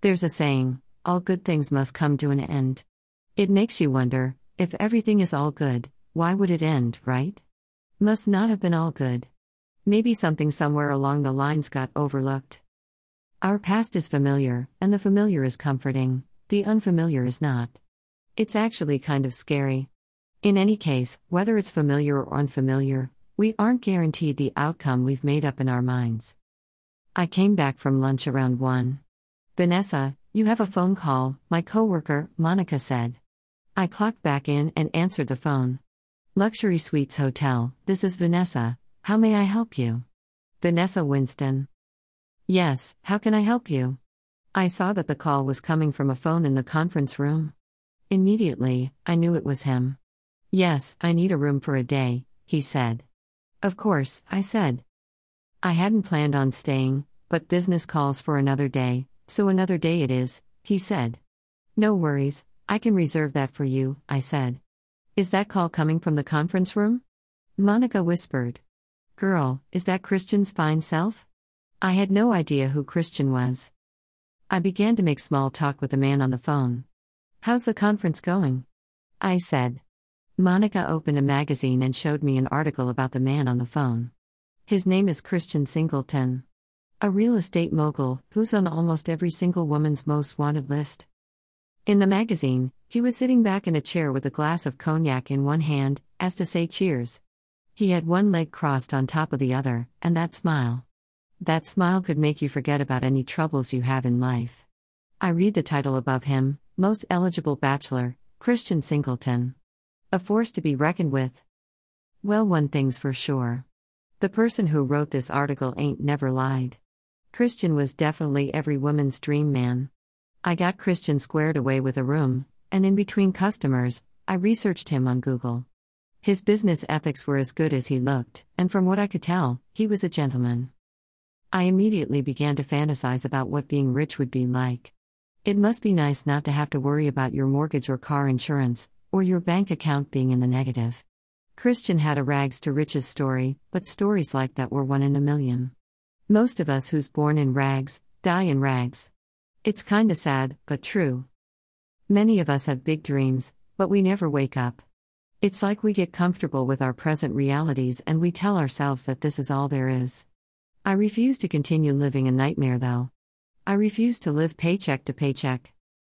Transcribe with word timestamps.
There's 0.00 0.22
a 0.22 0.28
saying, 0.28 0.80
all 1.04 1.18
good 1.18 1.44
things 1.44 1.72
must 1.72 1.92
come 1.92 2.16
to 2.18 2.30
an 2.30 2.38
end. 2.38 2.84
It 3.34 3.50
makes 3.50 3.80
you 3.80 3.90
wonder, 3.90 4.36
if 4.56 4.72
everything 4.78 5.18
is 5.18 5.34
all 5.34 5.50
good, 5.50 5.90
why 6.12 6.34
would 6.34 6.50
it 6.50 6.62
end, 6.62 7.00
right? 7.04 7.40
Must 7.98 8.28
not 8.28 8.48
have 8.48 8.60
been 8.60 8.74
all 8.74 8.92
good. 8.92 9.26
Maybe 9.84 10.14
something 10.14 10.52
somewhere 10.52 10.90
along 10.90 11.24
the 11.24 11.32
lines 11.32 11.68
got 11.68 11.90
overlooked. 11.96 12.60
Our 13.42 13.58
past 13.58 13.96
is 13.96 14.06
familiar, 14.06 14.68
and 14.80 14.92
the 14.92 15.00
familiar 15.00 15.42
is 15.42 15.56
comforting, 15.56 16.22
the 16.48 16.64
unfamiliar 16.64 17.24
is 17.24 17.42
not. 17.42 17.68
It's 18.36 18.54
actually 18.54 19.00
kind 19.00 19.26
of 19.26 19.34
scary. 19.34 19.88
In 20.44 20.56
any 20.56 20.76
case, 20.76 21.18
whether 21.28 21.58
it's 21.58 21.72
familiar 21.72 22.22
or 22.22 22.38
unfamiliar, 22.38 23.10
we 23.36 23.56
aren't 23.58 23.80
guaranteed 23.80 24.36
the 24.36 24.52
outcome 24.56 25.04
we've 25.04 25.24
made 25.24 25.44
up 25.44 25.60
in 25.60 25.68
our 25.68 25.82
minds. 25.82 26.36
I 27.16 27.26
came 27.26 27.56
back 27.56 27.78
from 27.78 28.00
lunch 28.00 28.28
around 28.28 28.60
1. 28.60 29.00
Vanessa, 29.58 30.16
you 30.32 30.44
have 30.44 30.60
a 30.60 30.66
phone 30.66 30.94
call, 30.94 31.36
my 31.50 31.60
coworker, 31.60 32.30
Monica 32.38 32.78
said. 32.78 33.16
I 33.76 33.88
clocked 33.88 34.22
back 34.22 34.48
in 34.48 34.72
and 34.76 34.88
answered 34.94 35.26
the 35.26 35.34
phone. 35.34 35.80
Luxury 36.36 36.78
Suites 36.78 37.16
Hotel, 37.16 37.74
this 37.84 38.04
is 38.04 38.14
Vanessa. 38.14 38.78
How 39.02 39.16
may 39.16 39.34
I 39.34 39.42
help 39.42 39.76
you? 39.76 40.04
Vanessa 40.62 41.04
Winston. 41.04 41.66
Yes, 42.46 42.94
how 43.02 43.18
can 43.18 43.34
I 43.34 43.40
help 43.40 43.68
you? 43.68 43.98
I 44.54 44.68
saw 44.68 44.92
that 44.92 45.08
the 45.08 45.16
call 45.16 45.44
was 45.44 45.60
coming 45.60 45.90
from 45.90 46.08
a 46.08 46.14
phone 46.14 46.46
in 46.46 46.54
the 46.54 46.62
conference 46.62 47.18
room. 47.18 47.52
Immediately, 48.10 48.92
I 49.06 49.16
knew 49.16 49.34
it 49.34 49.44
was 49.44 49.64
him. 49.64 49.98
Yes, 50.52 50.94
I 51.00 51.12
need 51.12 51.32
a 51.32 51.36
room 51.36 51.58
for 51.58 51.74
a 51.74 51.82
day, 51.82 52.26
he 52.46 52.60
said. 52.60 53.02
Of 53.60 53.76
course, 53.76 54.22
I 54.30 54.40
said. 54.40 54.84
I 55.64 55.72
hadn't 55.72 56.04
planned 56.04 56.36
on 56.36 56.52
staying, 56.52 57.06
but 57.28 57.48
business 57.48 57.86
calls 57.86 58.20
for 58.20 58.38
another 58.38 58.68
day, 58.68 59.08
so 59.28 59.48
another 59.48 59.78
day 59.78 60.02
it 60.02 60.10
is, 60.10 60.42
he 60.62 60.78
said. 60.78 61.18
No 61.76 61.94
worries, 61.94 62.44
I 62.68 62.78
can 62.78 62.94
reserve 62.94 63.34
that 63.34 63.52
for 63.52 63.64
you, 63.64 63.98
I 64.08 64.18
said. 64.18 64.60
Is 65.16 65.30
that 65.30 65.48
call 65.48 65.68
coming 65.68 66.00
from 66.00 66.16
the 66.16 66.24
conference 66.24 66.74
room? 66.74 67.02
Monica 67.56 68.02
whispered. 68.02 68.60
Girl, 69.16 69.62
is 69.70 69.84
that 69.84 70.02
Christian's 70.02 70.52
fine 70.52 70.80
self? 70.80 71.26
I 71.82 71.92
had 71.92 72.10
no 72.10 72.32
idea 72.32 72.68
who 72.68 72.82
Christian 72.84 73.30
was. 73.30 73.72
I 74.50 74.60
began 74.60 74.96
to 74.96 75.02
make 75.02 75.20
small 75.20 75.50
talk 75.50 75.80
with 75.80 75.90
the 75.90 75.96
man 75.96 76.22
on 76.22 76.30
the 76.30 76.38
phone. 76.38 76.84
How's 77.42 77.64
the 77.64 77.74
conference 77.74 78.20
going? 78.20 78.64
I 79.20 79.38
said. 79.38 79.80
Monica 80.36 80.88
opened 80.88 81.18
a 81.18 81.22
magazine 81.22 81.82
and 81.82 81.94
showed 81.94 82.22
me 82.22 82.38
an 82.38 82.46
article 82.46 82.88
about 82.88 83.12
the 83.12 83.20
man 83.20 83.46
on 83.46 83.58
the 83.58 83.66
phone. 83.66 84.12
His 84.66 84.86
name 84.86 85.08
is 85.08 85.20
Christian 85.20 85.66
Singleton. 85.66 86.44
A 87.00 87.10
real 87.10 87.36
estate 87.36 87.72
mogul 87.72 88.20
who's 88.32 88.52
on 88.52 88.66
almost 88.66 89.08
every 89.08 89.30
single 89.30 89.68
woman's 89.68 90.04
most 90.04 90.36
wanted 90.36 90.68
list. 90.68 91.06
In 91.86 92.00
the 92.00 92.08
magazine, 92.08 92.72
he 92.88 93.00
was 93.00 93.16
sitting 93.16 93.44
back 93.44 93.68
in 93.68 93.76
a 93.76 93.80
chair 93.80 94.10
with 94.10 94.26
a 94.26 94.30
glass 94.30 94.66
of 94.66 94.78
cognac 94.78 95.30
in 95.30 95.44
one 95.44 95.60
hand, 95.60 96.02
as 96.18 96.34
to 96.34 96.44
say 96.44 96.66
cheers. 96.66 97.20
He 97.72 97.90
had 97.90 98.08
one 98.08 98.32
leg 98.32 98.50
crossed 98.50 98.92
on 98.92 99.06
top 99.06 99.32
of 99.32 99.38
the 99.38 99.54
other, 99.54 99.86
and 100.02 100.16
that 100.16 100.32
smile. 100.32 100.84
That 101.40 101.66
smile 101.66 102.02
could 102.02 102.18
make 102.18 102.42
you 102.42 102.48
forget 102.48 102.80
about 102.80 103.04
any 103.04 103.22
troubles 103.22 103.72
you 103.72 103.82
have 103.82 104.04
in 104.04 104.18
life. 104.18 104.66
I 105.20 105.28
read 105.28 105.54
the 105.54 105.62
title 105.62 105.94
above 105.94 106.24
him 106.24 106.58
Most 106.76 107.04
Eligible 107.08 107.54
Bachelor, 107.54 108.16
Christian 108.40 108.82
Singleton. 108.82 109.54
A 110.12 110.18
force 110.18 110.50
to 110.50 110.60
be 110.60 110.74
reckoned 110.74 111.12
with. 111.12 111.42
Well, 112.24 112.44
one 112.44 112.66
thing's 112.66 112.98
for 112.98 113.12
sure. 113.12 113.66
The 114.18 114.28
person 114.28 114.66
who 114.66 114.82
wrote 114.82 115.12
this 115.12 115.30
article 115.30 115.74
ain't 115.76 116.00
never 116.00 116.32
lied. 116.32 116.76
Christian 117.32 117.74
was 117.74 117.94
definitely 117.94 118.52
every 118.52 118.76
woman's 118.76 119.20
dream 119.20 119.52
man. 119.52 119.90
I 120.42 120.54
got 120.54 120.78
Christian 120.78 121.18
squared 121.18 121.56
away 121.56 121.80
with 121.80 121.96
a 121.96 122.04
room, 122.04 122.46
and 122.72 122.84
in 122.84 122.94
between 122.94 123.32
customers, 123.32 124.02
I 124.26 124.34
researched 124.34 124.88
him 124.88 125.06
on 125.06 125.20
Google. 125.20 125.66
His 126.20 126.42
business 126.42 126.84
ethics 126.88 127.26
were 127.26 127.36
as 127.36 127.52
good 127.52 127.72
as 127.72 127.86
he 127.86 128.00
looked, 128.00 128.44
and 128.56 128.70
from 128.70 128.86
what 128.86 128.98
I 128.98 129.06
could 129.06 129.22
tell, 129.22 129.60
he 129.72 129.86
was 129.86 130.02
a 130.02 130.08
gentleman. 130.08 130.72
I 131.52 131.64
immediately 131.64 132.22
began 132.22 132.56
to 132.56 132.62
fantasize 132.62 133.24
about 133.24 133.48
what 133.48 133.68
being 133.68 133.92
rich 133.92 134.18
would 134.18 134.30
be 134.30 134.46
like. 134.46 134.92
It 135.44 135.56
must 135.56 135.82
be 135.82 135.92
nice 135.92 136.26
not 136.26 136.44
to 136.44 136.52
have 136.52 136.70
to 136.70 136.80
worry 136.80 137.06
about 137.06 137.34
your 137.34 137.46
mortgage 137.46 137.88
or 137.88 137.98
car 137.98 138.28
insurance, 138.28 138.90
or 139.12 139.22
your 139.22 139.40
bank 139.40 139.70
account 139.70 140.10
being 140.10 140.30
in 140.30 140.40
the 140.40 140.46
negative. 140.46 141.04
Christian 141.56 141.98
had 141.98 142.18
a 142.18 142.22
rags 142.22 142.60
to 142.60 142.72
riches 142.72 143.06
story, 143.06 143.58
but 143.70 143.86
stories 143.86 144.34
like 144.34 144.56
that 144.56 144.70
were 144.72 144.84
one 144.84 145.02
in 145.02 145.16
a 145.16 145.20
million. 145.20 145.70
Most 146.30 146.60
of 146.60 146.68
us 146.68 146.90
who's 146.90 147.08
born 147.08 147.38
in 147.38 147.54
rags, 147.54 148.02
die 148.22 148.42
in 148.42 148.60
rags. 148.60 149.10
It's 149.64 149.82
kinda 149.82 150.14
sad, 150.14 150.58
but 150.66 150.82
true. 150.82 151.24
Many 152.06 152.38
of 152.38 152.50
us 152.50 152.66
have 152.66 152.84
big 152.84 153.02
dreams, 153.02 153.54
but 153.78 153.88
we 153.88 154.02
never 154.02 154.28
wake 154.28 154.54
up. 154.54 154.82
It's 155.40 155.62
like 155.62 155.82
we 155.82 155.94
get 155.94 156.12
comfortable 156.12 156.66
with 156.66 156.82
our 156.82 156.92
present 156.92 157.34
realities 157.34 158.02
and 158.06 158.20
we 158.20 158.30
tell 158.30 158.58
ourselves 158.58 159.04
that 159.04 159.22
this 159.22 159.38
is 159.38 159.50
all 159.50 159.68
there 159.68 159.88
is. 159.88 160.26
I 160.84 160.92
refuse 160.92 161.38
to 161.38 161.48
continue 161.48 161.94
living 161.94 162.28
a 162.28 162.30
nightmare 162.30 162.78
though. 162.78 163.10
I 163.66 163.72
refuse 163.72 164.20
to 164.20 164.30
live 164.30 164.58
paycheck 164.58 165.06
to 165.06 165.14
paycheck. 165.14 165.72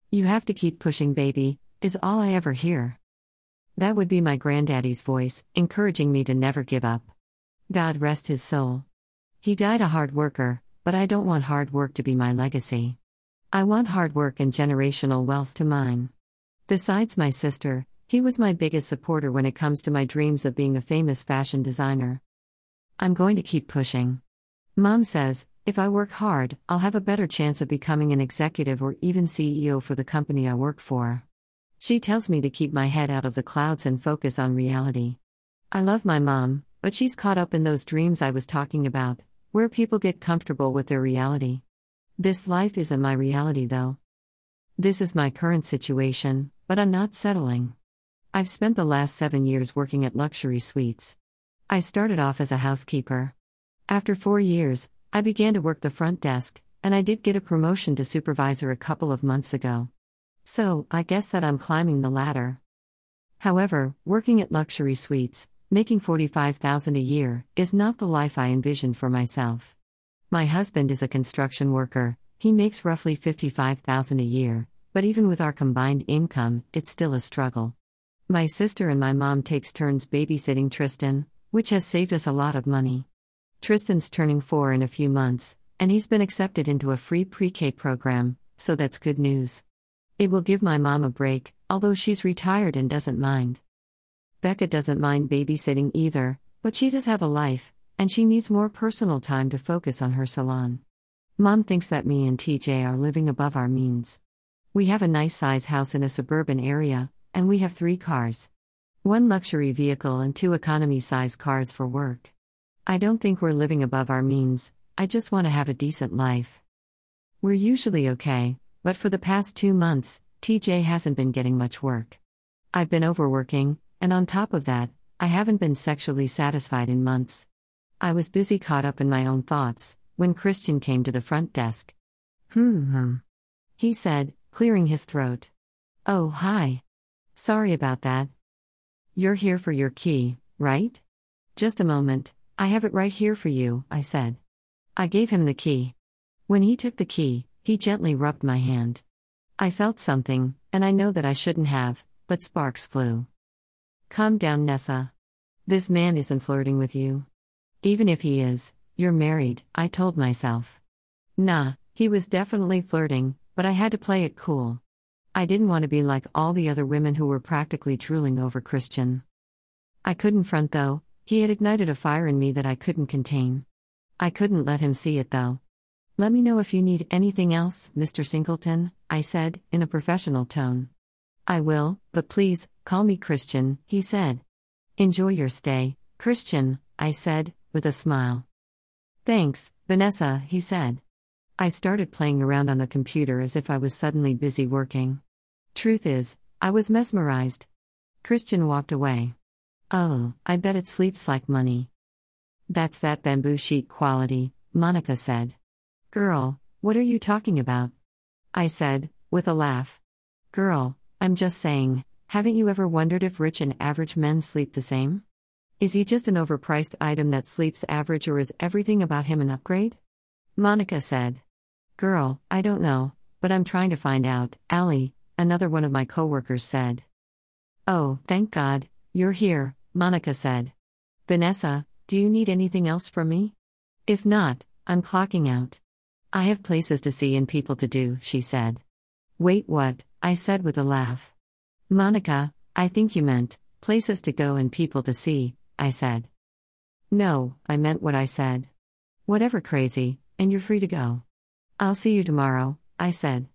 You 0.09 0.25
have 0.25 0.43
to 0.47 0.53
keep 0.53 0.79
pushing, 0.79 1.13
baby, 1.13 1.57
is 1.81 1.97
all 2.03 2.19
I 2.19 2.33
ever 2.33 2.51
hear. 2.51 2.99
That 3.77 3.95
would 3.95 4.09
be 4.09 4.19
my 4.19 4.35
granddaddy's 4.35 5.03
voice, 5.03 5.45
encouraging 5.55 6.11
me 6.11 6.25
to 6.25 6.33
never 6.33 6.63
give 6.63 6.83
up. 6.83 7.03
God 7.71 8.01
rest 8.01 8.27
his 8.27 8.43
soul. 8.43 8.83
He 9.43 9.55
died 9.55 9.81
a 9.81 9.87
hard 9.87 10.13
worker, 10.13 10.61
but 10.83 10.93
I 10.93 11.07
don't 11.07 11.25
want 11.25 11.45
hard 11.45 11.73
work 11.73 11.95
to 11.95 12.03
be 12.03 12.13
my 12.13 12.31
legacy. 12.31 12.97
I 13.51 13.63
want 13.63 13.87
hard 13.87 14.13
work 14.13 14.39
and 14.39 14.53
generational 14.53 15.25
wealth 15.25 15.55
to 15.55 15.65
mine. 15.65 16.09
Besides 16.67 17.17
my 17.17 17.31
sister, 17.31 17.87
he 18.07 18.21
was 18.21 18.37
my 18.37 18.53
biggest 18.53 18.87
supporter 18.87 19.31
when 19.31 19.47
it 19.47 19.55
comes 19.55 19.81
to 19.81 19.89
my 19.89 20.05
dreams 20.05 20.45
of 20.45 20.55
being 20.55 20.77
a 20.77 20.81
famous 20.81 21.23
fashion 21.23 21.63
designer. 21.63 22.21
I'm 22.99 23.15
going 23.15 23.35
to 23.35 23.41
keep 23.41 23.67
pushing. 23.67 24.21
Mom 24.75 25.03
says, 25.03 25.47
if 25.65 25.79
I 25.79 25.89
work 25.89 26.11
hard, 26.11 26.57
I'll 26.69 26.85
have 26.85 26.93
a 26.93 27.01
better 27.01 27.25
chance 27.25 27.61
of 27.61 27.67
becoming 27.67 28.13
an 28.13 28.21
executive 28.21 28.83
or 28.83 28.95
even 29.01 29.25
CEO 29.25 29.81
for 29.81 29.95
the 29.95 30.03
company 30.03 30.47
I 30.47 30.53
work 30.53 30.79
for. 30.79 31.23
She 31.79 31.99
tells 31.99 32.29
me 32.29 32.41
to 32.41 32.51
keep 32.51 32.73
my 32.73 32.85
head 32.85 33.09
out 33.09 33.25
of 33.25 33.33
the 33.33 33.41
clouds 33.41 33.87
and 33.87 33.99
focus 33.99 34.37
on 34.37 34.53
reality. 34.53 35.15
I 35.71 35.81
love 35.81 36.05
my 36.05 36.19
mom, 36.19 36.63
but 36.83 36.93
she's 36.93 37.15
caught 37.15 37.39
up 37.39 37.55
in 37.55 37.63
those 37.63 37.83
dreams 37.83 38.21
I 38.21 38.29
was 38.29 38.45
talking 38.45 38.85
about, 38.85 39.19
where 39.51 39.67
people 39.67 39.99
get 39.99 40.21
comfortable 40.21 40.71
with 40.71 40.87
their 40.87 41.01
reality. 41.01 41.61
This 42.17 42.47
life 42.47 42.77
isn't 42.77 43.01
my 43.01 43.11
reality, 43.11 43.65
though. 43.65 43.97
This 44.77 45.01
is 45.01 45.13
my 45.13 45.29
current 45.29 45.65
situation, 45.65 46.51
but 46.67 46.79
I'm 46.79 46.89
not 46.89 47.13
settling. 47.13 47.73
I've 48.33 48.47
spent 48.47 48.77
the 48.77 48.85
last 48.85 49.13
seven 49.13 49.45
years 49.45 49.75
working 49.75 50.05
at 50.05 50.15
luxury 50.15 50.59
suites. 50.59 51.17
I 51.69 51.81
started 51.81 52.17
off 52.17 52.39
as 52.39 52.53
a 52.53 52.63
housekeeper. 52.63 53.33
After 53.89 54.15
four 54.15 54.39
years, 54.39 54.89
I 55.11 55.19
began 55.19 55.53
to 55.55 55.61
work 55.61 55.81
the 55.81 55.89
front 55.89 56.21
desk, 56.21 56.61
and 56.81 56.95
I 56.95 57.01
did 57.01 57.21
get 57.21 57.35
a 57.35 57.41
promotion 57.41 57.97
to 57.97 58.05
supervisor 58.05 58.71
a 58.71 58.77
couple 58.77 59.11
of 59.11 59.21
months 59.21 59.53
ago. 59.53 59.89
So, 60.45 60.87
I 60.89 61.03
guess 61.03 61.27
that 61.27 61.43
I'm 61.43 61.57
climbing 61.57 61.99
the 61.99 62.09
ladder. 62.09 62.61
However, 63.39 63.95
working 64.05 64.39
at 64.39 64.53
luxury 64.53 64.95
suites, 64.95 65.49
making 65.73 66.01
45,000 66.01 66.97
a 66.97 66.99
year, 66.99 67.45
is 67.55 67.73
not 67.73 67.97
the 67.97 68.05
life 68.05 68.37
I 68.37 68.49
envisioned 68.49 68.97
for 68.97 69.09
myself. 69.09 69.77
My 70.29 70.45
husband 70.45 70.91
is 70.91 71.01
a 71.01 71.07
construction 71.07 71.71
worker, 71.71 72.17
he 72.37 72.51
makes 72.51 72.83
roughly 72.83 73.15
55,000 73.15 74.19
a 74.19 74.23
year, 74.23 74.67
but 74.91 75.05
even 75.05 75.29
with 75.29 75.39
our 75.39 75.53
combined 75.53 76.03
income, 76.09 76.65
it's 76.73 76.91
still 76.91 77.13
a 77.13 77.21
struggle. 77.21 77.73
My 78.27 78.47
sister 78.47 78.89
and 78.89 78.99
my 78.99 79.13
mom 79.13 79.43
takes 79.43 79.71
turns 79.71 80.05
babysitting 80.05 80.69
Tristan, 80.69 81.25
which 81.51 81.69
has 81.69 81.85
saved 81.85 82.11
us 82.11 82.27
a 82.27 82.33
lot 82.33 82.55
of 82.55 82.67
money. 82.67 83.05
Tristan's 83.61 84.09
turning 84.09 84.41
4 84.41 84.73
in 84.73 84.81
a 84.81 84.89
few 84.89 85.07
months, 85.07 85.55
and 85.79 85.89
he's 85.89 86.07
been 86.07 86.19
accepted 86.19 86.67
into 86.67 86.91
a 86.91 86.97
free 86.97 87.23
pre-K 87.23 87.71
program, 87.71 88.35
so 88.57 88.75
that's 88.75 88.97
good 88.97 89.19
news. 89.19 89.63
It 90.19 90.31
will 90.31 90.41
give 90.41 90.61
my 90.61 90.77
mom 90.77 91.05
a 91.05 91.09
break, 91.09 91.53
although 91.69 91.93
she's 91.93 92.25
retired 92.25 92.75
and 92.75 92.89
doesn't 92.89 93.17
mind. 93.17 93.61
Becca 94.41 94.65
doesn't 94.65 94.99
mind 94.99 95.29
babysitting 95.29 95.91
either, 95.93 96.39
but 96.63 96.75
she 96.75 96.89
does 96.89 97.05
have 97.05 97.21
a 97.21 97.27
life, 97.27 97.71
and 97.99 98.09
she 98.09 98.25
needs 98.25 98.49
more 98.49 98.69
personal 98.69 99.19
time 99.19 99.51
to 99.51 99.57
focus 99.59 100.01
on 100.01 100.13
her 100.13 100.25
salon. 100.25 100.79
Mom 101.37 101.63
thinks 101.63 101.85
that 101.87 102.07
me 102.07 102.25
and 102.25 102.39
TJ 102.39 102.83
are 102.83 102.97
living 102.97 103.29
above 103.29 103.55
our 103.55 103.67
means. 103.67 104.19
We 104.73 104.87
have 104.87 105.03
a 105.03 105.07
nice 105.07 105.35
size 105.35 105.65
house 105.65 105.93
in 105.93 106.01
a 106.01 106.09
suburban 106.09 106.59
area, 106.59 107.11
and 107.35 107.47
we 107.47 107.59
have 107.59 107.73
three 107.73 107.97
cars 107.97 108.49
one 109.03 109.29
luxury 109.29 109.71
vehicle 109.71 110.19
and 110.19 110.35
two 110.35 110.53
economy 110.53 110.99
size 110.99 111.35
cars 111.35 111.71
for 111.71 111.87
work. 111.87 112.33
I 112.85 112.97
don't 112.97 113.19
think 113.19 113.41
we're 113.41 113.51
living 113.51 113.83
above 113.83 114.09
our 114.09 114.23
means, 114.23 114.73
I 114.97 115.05
just 115.05 115.31
want 115.31 115.45
to 115.45 115.51
have 115.51 115.69
a 115.69 115.73
decent 115.75 116.15
life. 116.15 116.61
We're 117.43 117.53
usually 117.53 118.09
okay, 118.09 118.57
but 118.83 118.97
for 118.97 119.09
the 119.09 119.19
past 119.19 119.55
two 119.55 119.73
months, 119.75 120.23
TJ 120.41 120.81
hasn't 120.81 121.17
been 121.17 121.31
getting 121.31 121.59
much 121.59 121.83
work. 121.83 122.19
I've 122.73 122.89
been 122.89 123.03
overworking, 123.03 123.77
and 124.01 124.11
on 124.11 124.25
top 124.25 124.53
of 124.53 124.65
that, 124.65 124.89
I 125.19 125.27
haven't 125.27 125.57
been 125.57 125.75
sexually 125.75 126.25
satisfied 126.25 126.89
in 126.89 127.03
months. 127.03 127.47
I 128.01 128.13
was 128.13 128.29
busy 128.29 128.57
caught 128.57 128.83
up 128.83 128.99
in 128.99 129.07
my 129.09 129.27
own 129.27 129.43
thoughts 129.43 129.95
when 130.15 130.33
Christian 130.33 130.79
came 130.79 131.03
to 131.03 131.11
the 131.11 131.21
front 131.21 131.53
desk. 131.53 131.93
Hmm. 132.49 132.91
hmm. 132.91 133.15
He 133.77 133.93
said, 133.93 134.33
clearing 134.51 134.87
his 134.87 135.05
throat. 135.05 135.51
Oh, 136.05 136.29
hi. 136.29 136.81
Sorry 137.35 137.73
about 137.73 138.01
that. 138.01 138.29
You're 139.13 139.35
here 139.35 139.57
for 139.59 139.71
your 139.71 139.91
key, 139.91 140.37
right? 140.57 140.99
Just 141.55 141.79
a 141.79 141.85
moment, 141.85 142.33
I 142.57 142.67
have 142.67 142.83
it 142.83 142.93
right 142.93 143.13
here 143.13 143.35
for 143.35 143.49
you, 143.49 143.85
I 143.91 144.01
said. 144.01 144.37
I 144.97 145.07
gave 145.07 145.29
him 145.29 145.45
the 145.45 145.53
key. 145.53 145.95
When 146.47 146.63
he 146.63 146.75
took 146.75 146.97
the 146.97 147.05
key, 147.05 147.45
he 147.63 147.77
gently 147.77 148.15
rubbed 148.15 148.43
my 148.43 148.57
hand. 148.57 149.03
I 149.59 149.69
felt 149.69 149.99
something, 149.99 150.55
and 150.73 150.83
I 150.83 150.91
know 150.91 151.11
that 151.11 151.25
I 151.25 151.33
shouldn't 151.33 151.67
have, 151.67 152.03
but 152.27 152.41
sparks 152.41 152.87
flew. 152.87 153.27
Calm 154.11 154.37
down, 154.37 154.65
Nessa. 154.65 155.13
This 155.65 155.89
man 155.89 156.17
isn't 156.17 156.41
flirting 156.41 156.77
with 156.77 156.93
you. 156.93 157.27
Even 157.81 158.09
if 158.09 158.23
he 158.23 158.41
is, 158.41 158.73
you're 158.97 159.13
married, 159.13 159.63
I 159.73 159.87
told 159.87 160.17
myself. 160.17 160.81
Nah, 161.37 161.75
he 161.93 162.09
was 162.09 162.27
definitely 162.27 162.81
flirting, 162.81 163.35
but 163.55 163.65
I 163.65 163.71
had 163.71 163.93
to 163.93 163.97
play 163.97 164.25
it 164.25 164.35
cool. 164.35 164.81
I 165.33 165.45
didn't 165.45 165.69
want 165.69 165.83
to 165.83 165.87
be 165.87 166.03
like 166.03 166.27
all 166.35 166.51
the 166.51 166.67
other 166.67 166.85
women 166.85 167.15
who 167.15 167.25
were 167.25 167.39
practically 167.39 167.95
drooling 167.95 168.37
over 168.37 168.59
Christian. 168.59 169.23
I 170.03 170.13
couldn't 170.13 170.43
front 170.43 170.73
though, 170.73 171.03
he 171.25 171.39
had 171.39 171.49
ignited 171.49 171.87
a 171.87 171.95
fire 171.95 172.27
in 172.27 172.37
me 172.37 172.51
that 172.51 172.65
I 172.65 172.75
couldn't 172.75 173.07
contain. 173.07 173.63
I 174.19 174.29
couldn't 174.29 174.65
let 174.65 174.81
him 174.81 174.93
see 174.93 175.19
it 175.19 175.31
though. 175.31 175.59
Let 176.17 176.33
me 176.33 176.41
know 176.41 176.59
if 176.59 176.73
you 176.73 176.81
need 176.81 177.07
anything 177.11 177.53
else, 177.53 177.91
Mr. 177.97 178.25
Singleton, 178.25 178.91
I 179.09 179.21
said, 179.21 179.61
in 179.71 179.81
a 179.81 179.87
professional 179.87 180.43
tone. 180.43 180.89
I 181.47 181.61
will, 181.61 181.99
but 182.11 182.29
please, 182.29 182.67
call 182.85 183.03
me 183.03 183.17
Christian, 183.17 183.79
he 183.85 184.01
said. 184.01 184.41
Enjoy 184.97 185.29
your 185.29 185.49
stay, 185.49 185.97
Christian, 186.17 186.79
I 186.99 187.11
said, 187.11 187.53
with 187.73 187.85
a 187.85 187.91
smile. 187.91 188.45
Thanks, 189.25 189.71
Vanessa, 189.87 190.43
he 190.47 190.59
said. 190.59 191.01
I 191.57 191.69
started 191.69 192.11
playing 192.11 192.41
around 192.41 192.69
on 192.69 192.77
the 192.77 192.87
computer 192.87 193.39
as 193.39 193.55
if 193.55 193.69
I 193.69 193.77
was 193.77 193.93
suddenly 193.93 194.33
busy 194.33 194.65
working. 194.65 195.21
Truth 195.75 196.05
is, 196.05 196.37
I 196.61 196.71
was 196.71 196.89
mesmerized. 196.89 197.67
Christian 198.23 198.67
walked 198.67 198.91
away. 198.91 199.33
Oh, 199.91 200.33
I 200.45 200.57
bet 200.57 200.75
it 200.75 200.87
sleeps 200.87 201.27
like 201.27 201.49
money. 201.49 201.89
That's 202.69 202.99
that 202.99 203.23
bamboo 203.23 203.57
sheet 203.57 203.89
quality, 203.89 204.53
Monica 204.73 205.15
said. 205.15 205.55
Girl, 206.11 206.59
what 206.81 206.95
are 206.95 207.01
you 207.01 207.19
talking 207.19 207.59
about? 207.59 207.91
I 208.53 208.67
said, 208.67 209.09
with 209.29 209.47
a 209.47 209.53
laugh. 209.53 209.99
Girl, 210.51 210.97
I'm 211.23 211.35
just 211.35 211.59
saying, 211.59 212.03
haven't 212.29 212.55
you 212.55 212.67
ever 212.67 212.87
wondered 212.87 213.21
if 213.21 213.39
rich 213.39 213.61
and 213.61 213.75
average 213.79 214.17
men 214.17 214.41
sleep 214.41 214.73
the 214.73 214.81
same? 214.81 215.21
Is 215.79 215.93
he 215.93 216.03
just 216.03 216.27
an 216.27 216.33
overpriced 216.33 216.95
item 216.99 217.29
that 217.29 217.45
sleeps 217.45 217.85
average 217.87 218.27
or 218.27 218.39
is 218.39 218.51
everything 218.59 219.03
about 219.03 219.27
him 219.27 219.39
an 219.39 219.51
upgrade? 219.51 219.97
Monica 220.57 220.99
said. 220.99 221.41
Girl, 221.95 222.41
I 222.49 222.63
don't 222.63 222.81
know, 222.81 223.13
but 223.39 223.51
I'm 223.51 223.63
trying 223.63 223.91
to 223.91 223.95
find 223.97 224.25
out, 224.25 224.57
Allie, 224.67 225.13
another 225.37 225.69
one 225.69 225.83
of 225.83 225.91
my 225.91 226.05
coworkers 226.05 226.63
said. 226.63 227.03
Oh, 227.87 228.17
thank 228.27 228.49
God, 228.49 228.89
you're 229.13 229.31
here, 229.31 229.75
Monica 229.93 230.33
said. 230.33 230.73
Vanessa, 231.27 231.85
do 232.07 232.17
you 232.17 232.29
need 232.29 232.49
anything 232.49 232.87
else 232.87 233.09
from 233.09 233.29
me? 233.29 233.53
If 234.07 234.25
not, 234.25 234.65
I'm 234.87 235.03
clocking 235.03 235.47
out. 235.47 235.79
I 236.33 236.45
have 236.45 236.63
places 236.63 236.99
to 237.01 237.11
see 237.11 237.35
and 237.35 237.47
people 237.47 237.75
to 237.75 237.87
do, 237.87 238.17
she 238.23 238.41
said. 238.41 238.79
Wait, 239.37 239.69
what? 239.69 240.03
I 240.23 240.35
said 240.35 240.63
with 240.63 240.77
a 240.77 240.83
laugh. 240.83 241.33
Monica, 241.89 242.53
I 242.75 242.87
think 242.87 243.15
you 243.15 243.23
meant 243.23 243.57
places 243.81 244.21
to 244.21 244.31
go 244.31 244.55
and 244.55 244.71
people 244.71 245.01
to 245.03 245.13
see, 245.13 245.55
I 245.79 245.89
said. 245.89 246.27
No, 247.09 247.55
I 247.67 247.77
meant 247.77 248.03
what 248.03 248.13
I 248.13 248.25
said. 248.25 248.67
Whatever 249.25 249.61
crazy, 249.61 250.19
and 250.37 250.51
you're 250.51 250.61
free 250.61 250.79
to 250.79 250.85
go. 250.87 251.23
I'll 251.79 251.95
see 251.95 252.13
you 252.13 252.23
tomorrow, 252.23 252.77
I 252.99 253.09
said. 253.09 253.47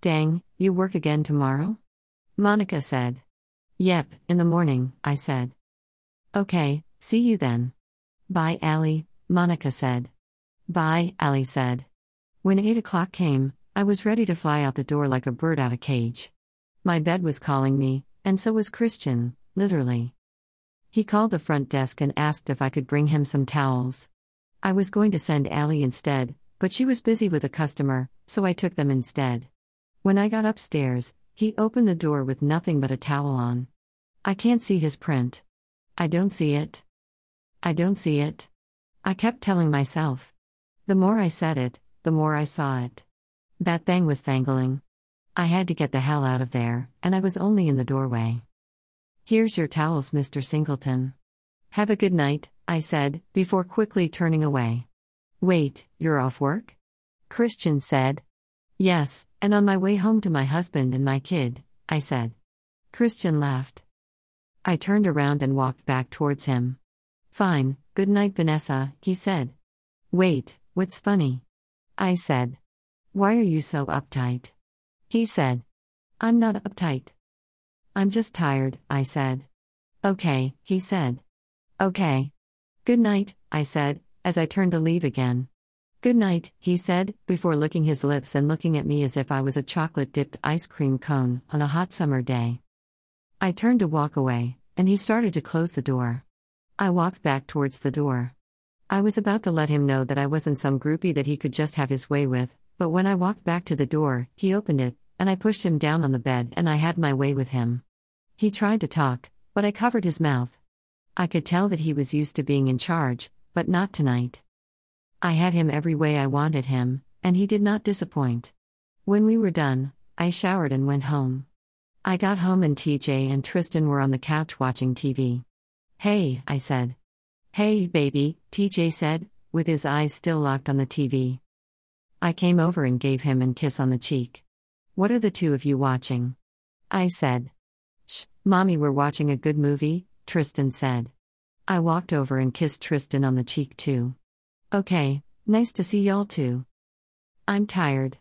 Dang, 0.00 0.42
you 0.56 0.72
work 0.72 0.96
again 0.96 1.22
tomorrow? 1.22 1.78
Monica 2.36 2.80
said. 2.80 3.22
Yep, 3.78 4.08
in 4.28 4.38
the 4.38 4.44
morning, 4.44 4.94
I 5.04 5.14
said. 5.14 5.52
Okay, 6.34 6.82
see 6.98 7.20
you 7.20 7.36
then. 7.36 7.72
Bye, 8.28 8.58
Allie, 8.60 9.06
Monica 9.28 9.70
said. 9.70 10.08
Bye, 10.68 11.14
Allie 11.20 11.44
said. 11.44 11.84
When 12.42 12.58
8 12.58 12.76
o'clock 12.76 13.12
came, 13.12 13.52
I 13.78 13.84
was 13.84 14.04
ready 14.04 14.26
to 14.26 14.34
fly 14.34 14.62
out 14.62 14.74
the 14.74 14.82
door 14.82 15.06
like 15.06 15.28
a 15.28 15.30
bird 15.30 15.60
out 15.60 15.68
of 15.68 15.74
a 15.74 15.76
cage. 15.76 16.32
My 16.82 16.98
bed 16.98 17.22
was 17.22 17.38
calling 17.38 17.78
me, 17.78 18.02
and 18.24 18.40
so 18.40 18.52
was 18.52 18.70
Christian, 18.70 19.36
literally. 19.54 20.14
He 20.90 21.04
called 21.04 21.30
the 21.30 21.38
front 21.38 21.68
desk 21.68 22.00
and 22.00 22.12
asked 22.16 22.50
if 22.50 22.60
I 22.60 22.70
could 22.70 22.88
bring 22.88 23.06
him 23.06 23.24
some 23.24 23.46
towels. 23.46 24.08
I 24.64 24.72
was 24.72 24.90
going 24.90 25.12
to 25.12 25.18
send 25.20 25.46
Allie 25.46 25.84
instead, 25.84 26.34
but 26.58 26.72
she 26.72 26.84
was 26.84 27.00
busy 27.00 27.28
with 27.28 27.44
a 27.44 27.48
customer, 27.48 28.10
so 28.26 28.44
I 28.44 28.52
took 28.52 28.74
them 28.74 28.90
instead. 28.90 29.46
When 30.02 30.18
I 30.18 30.28
got 30.28 30.44
upstairs, 30.44 31.14
he 31.36 31.54
opened 31.56 31.86
the 31.86 31.94
door 31.94 32.24
with 32.24 32.42
nothing 32.42 32.80
but 32.80 32.90
a 32.90 32.96
towel 32.96 33.30
on. 33.30 33.68
I 34.24 34.34
can't 34.34 34.60
see 34.60 34.80
his 34.80 34.96
print. 34.96 35.42
I 35.96 36.08
don't 36.08 36.30
see 36.30 36.54
it. 36.54 36.82
I 37.62 37.74
don't 37.74 37.94
see 37.94 38.18
it. 38.18 38.48
I 39.04 39.14
kept 39.14 39.40
telling 39.40 39.70
myself. 39.70 40.34
The 40.88 40.96
more 40.96 41.20
I 41.20 41.28
said 41.28 41.56
it, 41.56 41.78
the 42.02 42.10
more 42.10 42.34
I 42.34 42.42
saw 42.42 42.80
it. 42.80 43.04
That 43.60 43.84
thing 43.84 44.06
was 44.06 44.22
thangling. 44.22 44.82
I 45.36 45.46
had 45.46 45.66
to 45.68 45.74
get 45.74 45.90
the 45.90 46.00
hell 46.00 46.24
out 46.24 46.40
of 46.40 46.52
there, 46.52 46.90
and 47.02 47.14
I 47.14 47.20
was 47.20 47.36
only 47.36 47.66
in 47.66 47.76
the 47.76 47.84
doorway. 47.84 48.42
Here's 49.24 49.58
your 49.58 49.66
towels, 49.66 50.12
Mr. 50.12 50.44
Singleton. 50.44 51.14
Have 51.70 51.90
a 51.90 51.96
good 51.96 52.14
night, 52.14 52.50
I 52.68 52.78
said, 52.78 53.20
before 53.32 53.64
quickly 53.64 54.08
turning 54.08 54.44
away. 54.44 54.86
Wait, 55.40 55.86
you're 55.98 56.20
off 56.20 56.40
work? 56.40 56.76
Christian 57.28 57.80
said. 57.80 58.22
Yes, 58.78 59.26
and 59.42 59.52
on 59.52 59.64
my 59.64 59.76
way 59.76 59.96
home 59.96 60.20
to 60.20 60.30
my 60.30 60.44
husband 60.44 60.94
and 60.94 61.04
my 61.04 61.18
kid, 61.18 61.64
I 61.88 61.98
said. 61.98 62.32
Christian 62.92 63.40
laughed. 63.40 63.82
I 64.64 64.76
turned 64.76 65.06
around 65.06 65.42
and 65.42 65.56
walked 65.56 65.84
back 65.84 66.10
towards 66.10 66.44
him. 66.44 66.78
Fine, 67.30 67.76
good 67.94 68.08
night, 68.08 68.36
Vanessa, 68.36 68.94
he 69.02 69.14
said. 69.14 69.52
Wait, 70.12 70.58
what's 70.74 71.00
funny? 71.00 71.42
I 71.96 72.14
said. 72.14 72.56
Why 73.12 73.36
are 73.36 73.42
you 73.42 73.62
so 73.62 73.86
uptight? 73.86 74.52
He 75.08 75.24
said. 75.24 75.62
I'm 76.20 76.38
not 76.38 76.62
uptight. 76.62 77.08
I'm 77.96 78.10
just 78.10 78.34
tired, 78.34 78.78
I 78.90 79.02
said. 79.02 79.44
Okay, 80.04 80.54
he 80.62 80.78
said. 80.78 81.20
Okay. 81.80 82.32
Good 82.84 83.00
night, 83.00 83.34
I 83.50 83.62
said, 83.62 84.00
as 84.24 84.36
I 84.36 84.46
turned 84.46 84.72
to 84.72 84.78
leave 84.78 85.04
again. 85.04 85.48
Good 86.00 86.16
night, 86.16 86.52
he 86.58 86.76
said, 86.76 87.14
before 87.26 87.56
licking 87.56 87.84
his 87.84 88.04
lips 88.04 88.34
and 88.34 88.46
looking 88.46 88.76
at 88.76 88.86
me 88.86 89.02
as 89.02 89.16
if 89.16 89.32
I 89.32 89.40
was 89.40 89.56
a 89.56 89.62
chocolate 89.62 90.12
dipped 90.12 90.38
ice 90.44 90.66
cream 90.66 90.98
cone 90.98 91.42
on 91.50 91.62
a 91.62 91.66
hot 91.66 91.92
summer 91.92 92.22
day. 92.22 92.60
I 93.40 93.52
turned 93.52 93.80
to 93.80 93.88
walk 93.88 94.16
away, 94.16 94.58
and 94.76 94.86
he 94.86 94.96
started 94.96 95.34
to 95.34 95.40
close 95.40 95.72
the 95.72 95.82
door. 95.82 96.24
I 96.78 96.90
walked 96.90 97.22
back 97.22 97.46
towards 97.46 97.80
the 97.80 97.90
door. 97.90 98.34
I 98.90 99.00
was 99.00 99.18
about 99.18 99.42
to 99.42 99.50
let 99.50 99.70
him 99.70 99.86
know 99.86 100.04
that 100.04 100.18
I 100.18 100.26
wasn't 100.26 100.58
some 100.58 100.78
groupie 100.78 101.14
that 101.14 101.26
he 101.26 101.36
could 101.36 101.52
just 101.52 101.74
have 101.76 101.90
his 101.90 102.08
way 102.08 102.26
with, 102.26 102.56
but 102.78 102.90
when 102.90 103.06
I 103.06 103.16
walked 103.16 103.44
back 103.44 103.64
to 103.66 103.76
the 103.76 103.86
door, 103.86 104.28
he 104.36 104.54
opened 104.54 104.80
it, 104.80 104.96
and 105.18 105.28
I 105.28 105.34
pushed 105.34 105.64
him 105.64 105.78
down 105.78 106.04
on 106.04 106.12
the 106.12 106.18
bed 106.18 106.54
and 106.56 106.68
I 106.68 106.76
had 106.76 106.96
my 106.96 107.12
way 107.12 107.34
with 107.34 107.48
him. 107.48 107.82
He 108.36 108.52
tried 108.52 108.80
to 108.82 108.88
talk, 108.88 109.30
but 109.52 109.64
I 109.64 109.72
covered 109.72 110.04
his 110.04 110.20
mouth. 110.20 110.56
I 111.16 111.26
could 111.26 111.44
tell 111.44 111.68
that 111.68 111.80
he 111.80 111.92
was 111.92 112.14
used 112.14 112.36
to 112.36 112.44
being 112.44 112.68
in 112.68 112.78
charge, 112.78 113.30
but 113.52 113.68
not 113.68 113.92
tonight. 113.92 114.42
I 115.20 115.32
had 115.32 115.54
him 115.54 115.68
every 115.68 115.96
way 115.96 116.16
I 116.16 116.28
wanted 116.28 116.66
him, 116.66 117.02
and 117.24 117.36
he 117.36 117.48
did 117.48 117.60
not 117.60 117.82
disappoint. 117.82 118.52
When 119.04 119.26
we 119.26 119.36
were 119.36 119.50
done, 119.50 119.92
I 120.16 120.30
showered 120.30 120.70
and 120.70 120.86
went 120.86 121.04
home. 121.04 121.46
I 122.04 122.16
got 122.16 122.38
home 122.38 122.62
and 122.62 122.76
TJ 122.76 123.32
and 123.32 123.44
Tristan 123.44 123.88
were 123.88 124.00
on 124.00 124.12
the 124.12 124.18
couch 124.18 124.60
watching 124.60 124.94
TV. 124.94 125.42
Hey, 125.98 126.42
I 126.46 126.58
said. 126.58 126.94
Hey, 127.52 127.88
baby, 127.88 128.38
TJ 128.52 128.92
said, 128.92 129.28
with 129.50 129.66
his 129.66 129.84
eyes 129.84 130.14
still 130.14 130.38
locked 130.38 130.68
on 130.68 130.76
the 130.76 130.86
TV. 130.86 131.40
I 132.20 132.32
came 132.32 132.58
over 132.58 132.84
and 132.84 132.98
gave 132.98 133.22
him 133.22 133.40
a 133.40 133.54
kiss 133.54 133.78
on 133.78 133.90
the 133.90 133.98
cheek. 133.98 134.42
What 134.96 135.12
are 135.12 135.20
the 135.20 135.30
two 135.30 135.54
of 135.54 135.64
you 135.64 135.78
watching? 135.78 136.34
I 136.90 137.06
said. 137.06 137.50
Shh, 138.06 138.24
mommy, 138.44 138.76
we're 138.76 138.90
watching 138.90 139.30
a 139.30 139.36
good 139.36 139.56
movie, 139.56 140.06
Tristan 140.26 140.72
said. 140.72 141.10
I 141.68 141.78
walked 141.78 142.12
over 142.12 142.38
and 142.38 142.52
kissed 142.52 142.82
Tristan 142.82 143.24
on 143.24 143.36
the 143.36 143.44
cheek 143.44 143.76
too. 143.76 144.16
Okay, 144.74 145.22
nice 145.46 145.72
to 145.74 145.84
see 145.84 146.00
y'all 146.00 146.24
too. 146.24 146.64
I'm 147.46 147.66
tired. 147.66 148.18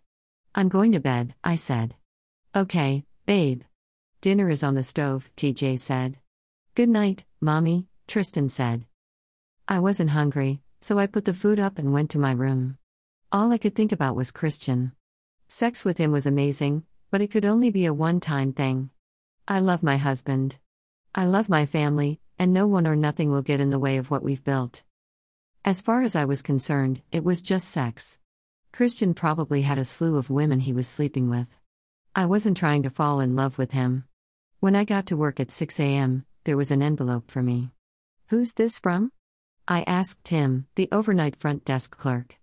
I'm 0.54 0.70
going 0.70 0.92
to 0.92 1.00
bed, 1.00 1.34
I 1.44 1.56
said. 1.56 1.96
Okay, 2.56 3.04
babe. 3.26 3.64
Dinner 4.22 4.50
is 4.52 4.64
on 4.64 4.76
the 4.76 4.84
stove, 4.84 5.32
TJ 5.38 5.80
said. 5.80 6.20
Good 6.76 6.90
night, 6.90 7.26
Mommy, 7.42 7.88
Tristan 8.08 8.50
said. 8.50 8.86
I 9.68 9.80
wasn't 9.80 10.12
hungry, 10.12 10.62
so 10.82 11.00
I 11.00 11.08
put 11.08 11.26
the 11.26 11.34
food 11.34 11.60
up 11.60 11.80
and 11.80 11.92
went 11.92 12.12
to 12.12 12.20
my 12.20 12.32
room. 12.32 12.78
All 13.30 13.52
I 13.52 13.58
could 13.58 13.76
think 13.76 13.92
about 13.92 14.16
was 14.16 14.32
Christian. 14.32 14.94
Sex 15.50 15.84
with 15.84 15.98
him 15.98 16.14
was 16.14 16.26
amazing, 16.26 16.84
but 17.12 17.22
it 17.22 17.30
could 17.30 17.44
only 17.44 17.70
be 17.70 17.86
a 17.86 17.94
one 17.94 18.22
time 18.22 18.54
thing. 18.54 18.90
I 19.46 19.60
love 19.60 19.84
my 19.84 19.98
husband. 19.98 20.60
I 21.14 21.26
love 21.26 21.50
my 21.50 21.66
family, 21.66 22.22
and 22.40 22.54
no 22.54 22.68
one 22.68 22.88
or 22.88 22.96
nothing 22.96 23.30
will 23.30 23.42
get 23.42 23.60
in 23.60 23.70
the 23.70 23.80
way 23.80 23.98
of 23.98 24.10
what 24.10 24.24
we've 24.24 24.44
built. 24.46 24.84
As 25.66 25.82
far 25.82 26.04
as 26.04 26.16
I 26.16 26.24
was 26.24 26.42
concerned, 26.42 27.02
it 27.12 27.26
was 27.26 27.42
just 27.42 27.68
sex. 27.68 28.18
Christian 28.72 29.14
probably 29.14 29.64
had 29.64 29.78
a 29.78 29.84
slew 29.84 30.16
of 30.16 30.30
women 30.30 30.62
he 30.62 30.72
was 30.72 30.88
sleeping 30.88 31.30
with. 31.30 31.54
I 32.16 32.26
wasn't 32.26 32.56
trying 32.56 32.84
to 32.84 32.90
fall 32.90 33.20
in 33.20 33.36
love 33.36 33.58
with 33.58 33.72
him. 33.72 34.06
When 34.62 34.74
I 34.74 34.86
got 34.86 35.06
to 35.08 35.18
work 35.18 35.42
at 35.42 35.52
6 35.52 35.82
a.m., 35.82 36.26
there 36.46 36.56
was 36.56 36.72
an 36.72 36.82
envelope 36.82 37.30
for 37.30 37.44
me. 37.44 37.72
Who's 38.28 38.54
this 38.54 38.80
from? 38.80 39.12
I 39.68 39.84
asked 39.86 40.24
Tim, 40.24 40.68
the 40.76 40.88
overnight 40.94 41.36
front 41.36 41.66
desk 41.66 41.98
clerk. 41.98 42.38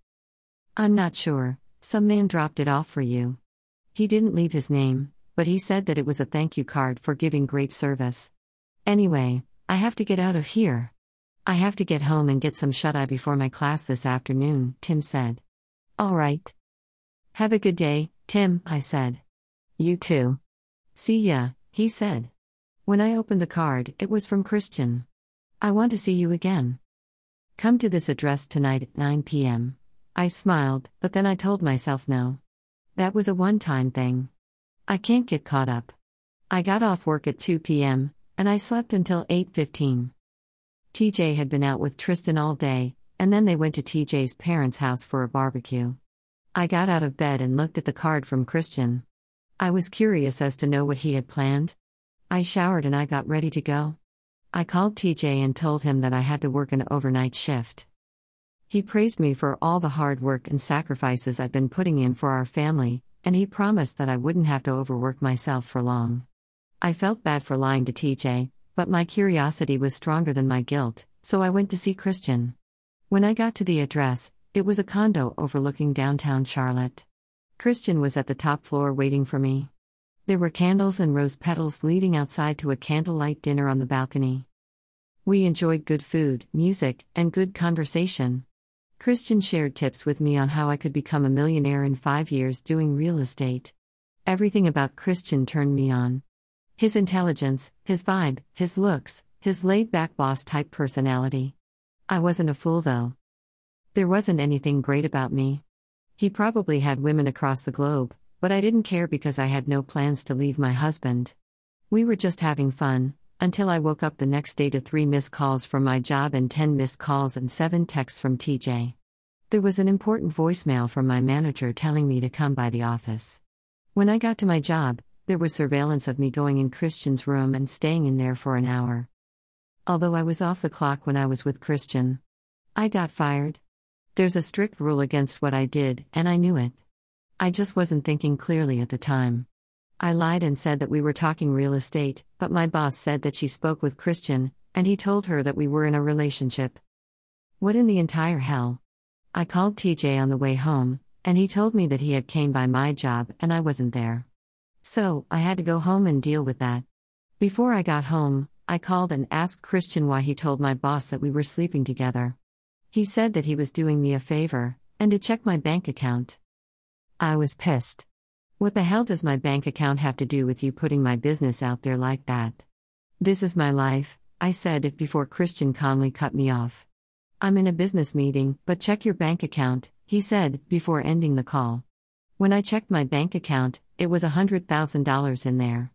I'm 0.77 0.93
not 0.93 1.15
sure, 1.15 1.57
some 1.79 2.05
man 2.05 2.27
dropped 2.27 2.59
it 2.59 2.67
off 2.67 2.85
for 2.85 3.01
you. 3.01 3.37
He 3.93 4.07
didn't 4.07 4.35
leave 4.35 4.51
his 4.51 4.69
name, 4.69 5.13
but 5.33 5.47
he 5.47 5.57
said 5.57 5.85
that 5.85 5.97
it 5.97 6.05
was 6.05 6.19
a 6.19 6.25
thank 6.25 6.57
you 6.57 6.65
card 6.65 6.99
for 6.99 7.15
giving 7.15 7.45
great 7.45 7.71
service. 7.71 8.33
Anyway, 8.85 9.43
I 9.69 9.75
have 9.75 9.95
to 9.95 10.03
get 10.03 10.19
out 10.19 10.35
of 10.35 10.47
here. 10.47 10.91
I 11.47 11.53
have 11.53 11.77
to 11.77 11.85
get 11.85 12.01
home 12.01 12.27
and 12.27 12.41
get 12.41 12.57
some 12.57 12.73
shut 12.73 12.93
eye 12.93 13.05
before 13.05 13.37
my 13.37 13.47
class 13.47 13.83
this 13.83 14.05
afternoon, 14.05 14.75
Tim 14.81 15.01
said. 15.01 15.39
All 15.97 16.13
right. 16.13 16.53
Have 17.35 17.53
a 17.53 17.59
good 17.59 17.77
day, 17.77 18.11
Tim, 18.27 18.61
I 18.65 18.79
said. 18.79 19.21
You 19.77 19.95
too. 19.95 20.39
See 20.93 21.19
ya, 21.19 21.51
he 21.71 21.87
said. 21.87 22.31
When 22.83 22.99
I 22.99 23.15
opened 23.15 23.41
the 23.41 23.47
card, 23.47 23.93
it 23.97 24.09
was 24.09 24.27
from 24.27 24.43
Christian. 24.43 25.05
I 25.61 25.71
want 25.71 25.91
to 25.91 25.97
see 25.97 26.13
you 26.13 26.31
again. 26.31 26.79
Come 27.57 27.77
to 27.79 27.87
this 27.87 28.09
address 28.09 28.45
tonight 28.45 28.83
at 28.83 28.97
9 28.97 29.23
p.m. 29.23 29.77
I 30.17 30.29
smiled, 30.29 30.89
but 31.01 31.11
then 31.11 31.25
I 31.25 31.35
told 31.35 31.61
myself 31.61 32.07
no. 32.07 32.39
That 32.95 33.13
was 33.13 33.27
a 33.27 33.35
one 33.35 33.59
time 33.59 33.91
thing. 33.91 34.29
I 34.87 34.95
can't 34.95 35.25
get 35.25 35.43
caught 35.43 35.67
up. 35.67 35.91
I 36.49 36.61
got 36.61 36.81
off 36.81 37.05
work 37.05 37.27
at 37.27 37.37
2 37.37 37.59
p.m., 37.59 38.13
and 38.37 38.47
I 38.47 38.55
slept 38.55 38.93
until 38.93 39.25
8:15. 39.25 40.11
TJ 40.93 41.35
had 41.35 41.49
been 41.49 41.63
out 41.63 41.81
with 41.81 41.97
Tristan 41.97 42.37
all 42.37 42.55
day, 42.55 42.95
and 43.19 43.33
then 43.33 43.43
they 43.43 43.57
went 43.57 43.75
to 43.75 43.83
TJ's 43.83 44.35
parents' 44.35 44.77
house 44.77 45.03
for 45.03 45.23
a 45.23 45.27
barbecue. 45.27 45.95
I 46.55 46.67
got 46.67 46.87
out 46.87 47.03
of 47.03 47.17
bed 47.17 47.41
and 47.41 47.57
looked 47.57 47.77
at 47.77 47.83
the 47.83 47.91
card 47.91 48.25
from 48.25 48.45
Christian. 48.45 49.03
I 49.59 49.71
was 49.71 49.89
curious 49.89 50.41
as 50.41 50.55
to 50.57 50.67
know 50.67 50.85
what 50.85 50.99
he 50.99 51.15
had 51.15 51.27
planned. 51.27 51.75
I 52.31 52.41
showered 52.43 52.85
and 52.85 52.95
I 52.95 53.05
got 53.05 53.27
ready 53.27 53.49
to 53.49 53.61
go. 53.61 53.97
I 54.53 54.63
called 54.63 54.95
TJ 54.95 55.43
and 55.43 55.53
told 55.53 55.83
him 55.83 55.99
that 56.01 56.13
I 56.13 56.21
had 56.21 56.39
to 56.43 56.49
work 56.49 56.71
an 56.71 56.85
overnight 56.89 57.35
shift. 57.35 57.85
He 58.67 58.81
praised 58.81 59.19
me 59.19 59.33
for 59.33 59.57
all 59.61 59.79
the 59.79 59.89
hard 59.89 60.21
work 60.21 60.47
and 60.47 60.61
sacrifices 60.61 61.39
I'd 61.39 61.51
been 61.51 61.69
putting 61.69 61.99
in 61.99 62.13
for 62.13 62.31
our 62.31 62.45
family, 62.45 63.03
and 63.23 63.35
he 63.35 63.45
promised 63.45 63.97
that 63.97 64.09
I 64.09 64.17
wouldn't 64.17 64.47
have 64.47 64.63
to 64.63 64.71
overwork 64.71 65.21
myself 65.21 65.65
for 65.65 65.81
long. 65.81 66.25
I 66.81 66.91
felt 66.91 67.23
bad 67.23 67.43
for 67.43 67.55
lying 67.55 67.85
to 67.85 67.93
TJ, 67.93 68.49
but 68.75 68.89
my 68.89 69.05
curiosity 69.05 69.77
was 69.77 69.95
stronger 69.95 70.33
than 70.33 70.47
my 70.47 70.61
guilt, 70.61 71.05
so 71.21 71.41
I 71.41 71.51
went 71.51 71.69
to 71.69 71.77
see 71.77 71.93
Christian. 71.93 72.55
When 73.07 73.23
I 73.23 73.33
got 73.33 73.55
to 73.55 73.63
the 73.63 73.79
address, 73.79 74.31
it 74.53 74.65
was 74.65 74.79
a 74.79 74.83
condo 74.83 75.33
overlooking 75.37 75.93
downtown 75.93 76.43
Charlotte. 76.43 77.05
Christian 77.57 78.01
was 78.01 78.17
at 78.17 78.27
the 78.27 78.35
top 78.35 78.65
floor 78.65 78.93
waiting 78.93 79.25
for 79.25 79.39
me. 79.39 79.69
There 80.25 80.39
were 80.39 80.49
candles 80.49 80.99
and 80.99 81.15
rose 81.15 81.35
petals 81.35 81.83
leading 81.83 82.17
outside 82.17 82.57
to 82.57 82.71
a 82.71 82.75
candlelight 82.75 83.41
dinner 83.41 83.69
on 83.69 83.79
the 83.79 83.85
balcony. 83.85 84.45
We 85.23 85.45
enjoyed 85.45 85.85
good 85.85 86.03
food, 86.03 86.47
music, 86.51 87.05
and 87.15 87.31
good 87.31 87.53
conversation. 87.53 88.43
Christian 88.99 89.41
shared 89.41 89.75
tips 89.75 90.05
with 90.05 90.21
me 90.21 90.37
on 90.37 90.49
how 90.49 90.69
I 90.69 90.77
could 90.77 90.93
become 90.93 91.25
a 91.25 91.29
millionaire 91.29 91.83
in 91.83 91.95
five 91.95 92.31
years 92.31 92.61
doing 92.61 92.95
real 92.95 93.19
estate. 93.19 93.73
Everything 94.25 94.65
about 94.65 94.95
Christian 94.95 95.45
turned 95.45 95.75
me 95.75 95.91
on. 95.91 96.23
His 96.75 96.95
intelligence, 96.95 97.71
his 97.83 98.03
vibe, 98.03 98.39
his 98.53 98.77
looks, 98.77 99.23
his 99.41 99.63
laid 99.63 99.91
back 99.91 100.15
boss 100.15 100.43
type 100.43 100.71
personality. 100.71 101.55
I 102.09 102.19
wasn't 102.19 102.49
a 102.49 102.55
fool 102.55 102.81
though. 102.81 103.13
There 103.93 104.07
wasn't 104.07 104.39
anything 104.39 104.81
great 104.81 105.05
about 105.05 105.31
me. 105.31 105.61
He 106.15 106.29
probably 106.29 106.79
had 106.79 106.99
women 107.01 107.27
across 107.27 107.59
the 107.59 107.71
globe, 107.71 108.15
but 108.41 108.51
I 108.51 108.61
didn't 108.61 108.83
care 108.83 109.07
because 109.07 109.37
I 109.37 109.45
had 109.45 109.67
no 109.67 109.83
plans 109.83 110.23
to 110.25 110.35
leave 110.35 110.57
my 110.57 110.71
husband. 110.71 111.33
We 111.91 112.05
were 112.05 112.15
just 112.15 112.39
having 112.39 112.71
fun, 112.71 113.13
until 113.39 113.69
I 113.69 113.79
woke 113.79 114.03
up 114.03 114.17
the 114.17 114.25
next 114.25 114.55
day 114.55 114.69
to 114.69 114.79
three 114.79 115.05
missed 115.05 115.31
calls 115.31 115.65
from 115.65 115.83
my 115.83 115.99
job 115.99 116.33
and 116.33 116.49
10 116.49 116.77
missed 116.77 116.99
calls 116.99 117.35
and 117.35 117.51
seven 117.51 117.85
texts 117.85 118.19
from 118.19 118.37
TJ. 118.37 118.93
There 119.49 119.61
was 119.61 119.79
an 119.79 119.87
important 119.87 120.33
voicemail 120.33 120.89
from 120.89 121.07
my 121.07 121.21
manager 121.21 121.71
telling 121.73 122.07
me 122.07 122.19
to 122.21 122.29
come 122.29 122.53
by 122.53 122.69
the 122.69 122.83
office. 122.83 123.41
When 123.93 124.09
I 124.09 124.17
got 124.17 124.37
to 124.39 124.45
my 124.45 124.59
job, 124.59 125.01
there 125.27 125.37
was 125.37 125.53
surveillance 125.53 126.07
of 126.07 126.19
me 126.19 126.29
going 126.29 126.57
in 126.57 126.69
Christian's 126.69 127.27
room 127.27 127.55
and 127.55 127.69
staying 127.69 128.05
in 128.05 128.17
there 128.17 128.35
for 128.35 128.57
an 128.57 128.65
hour. 128.65 129.09
Although 129.87 130.15
I 130.15 130.23
was 130.23 130.41
off 130.41 130.61
the 130.61 130.69
clock 130.69 131.05
when 131.05 131.17
I 131.17 131.25
was 131.25 131.45
with 131.45 131.59
Christian, 131.59 132.19
I 132.75 132.87
got 132.87 133.11
fired. 133.11 133.59
There's 134.15 134.35
a 134.35 134.41
strict 134.41 134.79
rule 134.79 134.99
against 134.99 135.41
what 135.41 135.53
I 135.53 135.65
did, 135.65 136.05
and 136.13 136.27
I 136.27 136.37
knew 136.37 136.57
it. 136.57 136.71
I 137.39 137.51
just 137.51 137.75
wasn't 137.75 138.05
thinking 138.05 138.37
clearly 138.37 138.81
at 138.81 138.89
the 138.89 138.97
time. 138.97 139.47
I 139.99 140.11
lied 140.11 140.43
and 140.43 140.59
said 140.59 140.79
that 140.79 140.89
we 140.89 141.01
were 141.01 141.13
talking 141.13 141.53
real 141.53 141.73
estate, 141.73 142.23
but 142.37 142.51
my 142.51 142.67
boss 142.67 142.97
said 142.97 143.21
that 143.21 143.35
she 143.35 143.47
spoke 143.47 143.81
with 143.81 143.95
Christian, 143.97 144.51
and 144.73 144.85
he 144.85 144.97
told 144.97 145.27
her 145.27 145.41
that 145.41 145.55
we 145.55 145.67
were 145.67 145.85
in 145.85 145.95
a 145.95 146.01
relationship. 146.01 146.79
What 147.59 147.77
in 147.77 147.87
the 147.87 147.99
entire 147.99 148.39
hell? 148.39 148.81
I 149.33 149.45
called 149.45 149.77
TJ 149.77 150.21
on 150.21 150.29
the 150.29 150.37
way 150.37 150.55
home, 150.55 150.99
and 151.23 151.37
he 151.37 151.47
told 151.47 151.73
me 151.73 151.87
that 151.87 152.01
he 152.01 152.11
had 152.11 152.27
came 152.27 152.51
by 152.51 152.67
my 152.67 152.93
job 152.93 153.31
and 153.39 153.53
I 153.53 153.61
wasn't 153.61 153.93
there. 153.93 154.27
So, 154.83 155.25
I 155.31 155.39
had 155.39 155.57
to 155.57 155.63
go 155.63 155.79
home 155.79 156.05
and 156.07 156.21
deal 156.21 156.43
with 156.43 156.59
that. 156.59 156.83
Before 157.39 157.73
I 157.73 157.81
got 157.81 158.05
home, 158.05 158.49
I 158.67 158.77
called 158.77 159.11
and 159.11 159.27
asked 159.31 159.61
Christian 159.61 160.07
why 160.07 160.21
he 160.21 160.35
told 160.35 160.59
my 160.59 160.73
boss 160.73 161.07
that 161.07 161.21
we 161.21 161.31
were 161.31 161.43
sleeping 161.43 161.83
together. 161.83 162.35
He 162.91 163.05
said 163.05 163.33
that 163.33 163.45
he 163.45 163.55
was 163.55 163.71
doing 163.71 164.01
me 164.01 164.13
a 164.13 164.19
favor, 164.19 164.77
and 164.99 165.11
to 165.11 165.19
check 165.19 165.45
my 165.45 165.57
bank 165.57 165.87
account. 165.87 166.37
I 167.19 167.35
was 167.35 167.55
pissed. 167.55 168.05
What 168.57 168.73
the 168.73 168.83
hell 168.83 169.03
does 169.03 169.21
my 169.21 169.35
bank 169.35 169.67
account 169.67 169.99
have 169.99 170.15
to 170.15 170.25
do 170.25 170.45
with 170.45 170.63
you 170.63 170.71
putting 170.71 171.03
my 171.03 171.17
business 171.17 171.61
out 171.61 171.81
there 171.81 171.97
like 171.97 172.25
that? 172.27 172.63
This 173.19 173.43
is 173.43 173.57
my 173.57 173.71
life, 173.71 174.17
I 174.39 174.51
said 174.51 174.95
before 174.95 175.25
Christian 175.25 175.73
calmly 175.73 176.09
cut 176.09 176.33
me 176.33 176.49
off. 176.49 176.87
I'm 177.41 177.57
in 177.57 177.67
a 177.67 177.73
business 177.73 178.15
meeting, 178.15 178.57
but 178.65 178.79
check 178.79 179.03
your 179.03 179.13
bank 179.13 179.43
account, 179.43 179.91
he 180.05 180.21
said, 180.21 180.61
before 180.69 181.03
ending 181.05 181.35
the 181.35 181.43
call. 181.43 181.83
When 182.37 182.53
I 182.53 182.61
checked 182.61 182.89
my 182.89 183.03
bank 183.03 183.35
account, 183.35 183.81
it 183.97 184.07
was 184.07 184.23
$100,000 184.23 185.45
in 185.45 185.57
there. 185.57 185.91